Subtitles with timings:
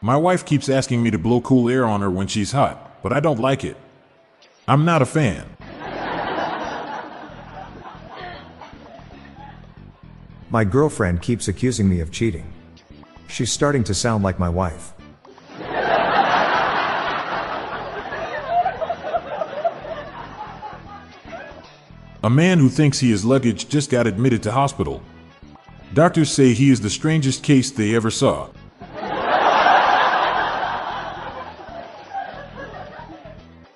[0.00, 3.12] My wife keeps asking me to blow cool air on her when she's hot, but
[3.12, 3.76] I don't like it.
[4.68, 5.56] I'm not a fan.
[10.50, 12.52] My girlfriend keeps accusing me of cheating.
[13.26, 14.92] She's starting to sound like my wife.
[22.22, 25.02] A man who thinks he is luggage just got admitted to hospital.
[25.92, 28.48] Doctors say he is the strangest case they ever saw.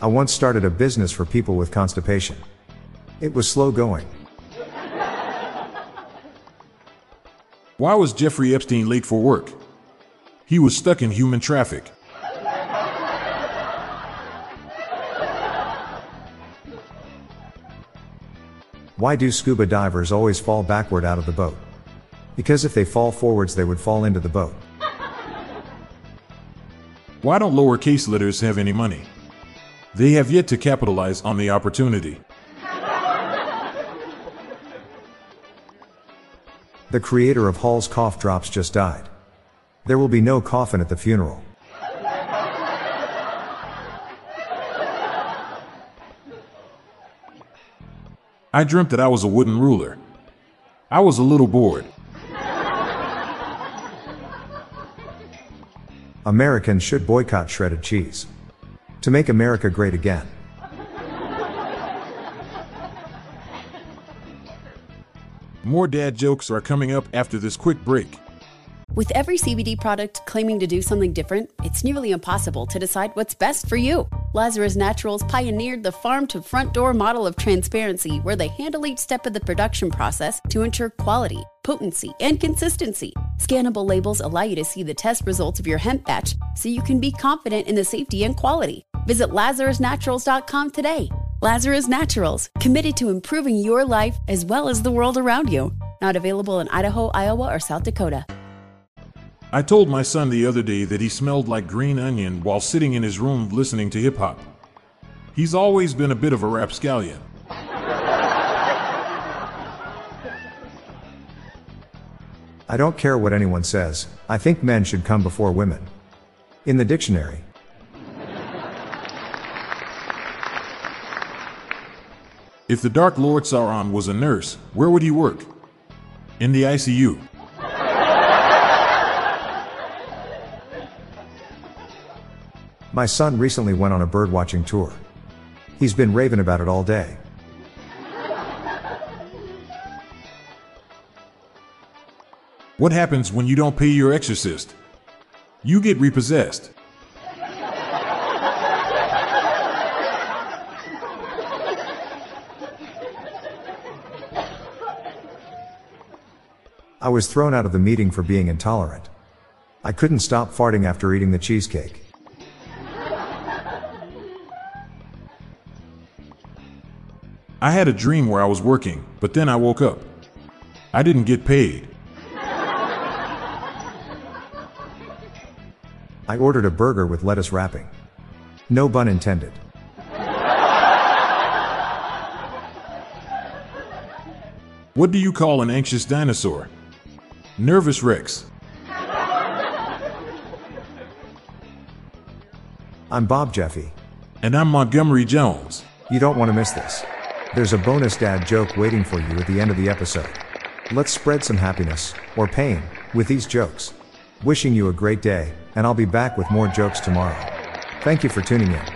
[0.00, 2.36] I once started a business for people with constipation.
[3.22, 4.06] It was slow going.
[7.78, 9.50] Why was Jeffrey Epstein late for work?
[10.44, 11.84] He was stuck in human traffic.
[18.98, 21.56] Why do scuba divers always fall backward out of the boat?
[22.34, 24.54] Because if they fall forwards, they would fall into the boat.
[27.22, 29.02] Why don't lowercase letters have any money?
[29.96, 32.20] They have yet to capitalize on the opportunity.
[36.90, 39.08] The creator of Hall's cough drops just died.
[39.86, 41.42] There will be no coffin at the funeral.
[48.52, 49.96] I dreamt that I was a wooden ruler.
[50.90, 51.86] I was a little bored.
[56.26, 58.26] Americans should boycott shredded cheese.
[59.06, 60.26] To make America great again.
[65.62, 68.18] More dad jokes are coming up after this quick break.
[68.96, 73.34] With every CBD product claiming to do something different, it's nearly impossible to decide what's
[73.34, 74.08] best for you.
[74.32, 78.98] Lazarus Naturals pioneered the farm to front door model of transparency where they handle each
[78.98, 83.12] step of the production process to ensure quality, potency, and consistency.
[83.38, 86.80] Scannable labels allow you to see the test results of your hemp batch so you
[86.80, 88.85] can be confident in the safety and quality.
[89.06, 91.08] Visit LazarusNaturals.com today.
[91.42, 95.72] Lazarus Naturals, committed to improving your life as well as the world around you.
[96.00, 98.26] Not available in Idaho, Iowa, or South Dakota.
[99.52, 102.94] I told my son the other day that he smelled like green onion while sitting
[102.94, 104.40] in his room listening to hip hop.
[105.34, 107.20] He's always been a bit of a rapscallion.
[112.68, 115.86] I don't care what anyone says, I think men should come before women.
[116.64, 117.44] In the dictionary.
[122.68, 125.44] If the Dark Lord Sauron was a nurse, where would he work?
[126.40, 127.16] In the ICU.
[132.92, 134.92] My son recently went on a birdwatching tour.
[135.78, 137.16] He's been raving about it all day.
[142.78, 144.74] What happens when you don't pay your exorcist?
[145.62, 146.72] You get repossessed.
[157.00, 159.10] I was thrown out of the meeting for being intolerant.
[159.84, 162.02] I couldn't stop farting after eating the cheesecake.
[167.60, 169.98] I had a dream where I was working, but then I woke up.
[170.94, 171.88] I didn't get paid.
[176.28, 177.86] I ordered a burger with lettuce wrapping.
[178.70, 179.52] No bun intended.
[184.94, 186.68] What do you call an anxious dinosaur?
[187.58, 188.44] Nervous Rex.
[193.10, 193.92] I'm Bob Jeffy.
[194.42, 195.82] And I'm Montgomery Jones.
[196.10, 197.02] You don't want to miss this.
[197.54, 200.28] There's a bonus dad joke waiting for you at the end of the episode.
[200.92, 202.82] Let's spread some happiness, or pain,
[203.14, 203.94] with these jokes.
[204.44, 207.36] Wishing you a great day, and I'll be back with more jokes tomorrow.
[208.02, 208.95] Thank you for tuning in.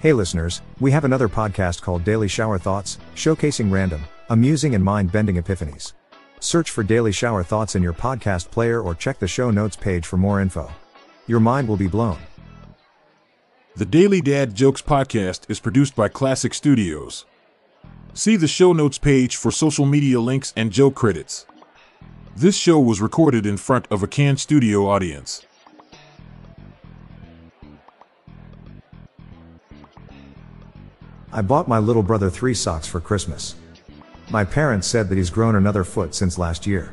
[0.00, 5.12] Hey listeners, we have another podcast called Daily Shower Thoughts, showcasing random, amusing, and mind
[5.12, 5.92] bending epiphanies.
[6.38, 10.06] Search for Daily Shower Thoughts in your podcast player or check the show notes page
[10.06, 10.72] for more info.
[11.26, 12.16] Your mind will be blown.
[13.76, 17.26] The Daily Dad Jokes podcast is produced by Classic Studios.
[18.14, 21.44] See the show notes page for social media links and Joe credits.
[22.34, 25.44] This show was recorded in front of a Can Studio audience.
[31.32, 33.54] I bought my little brother three socks for Christmas.
[34.30, 36.92] My parents said that he's grown another foot since last year.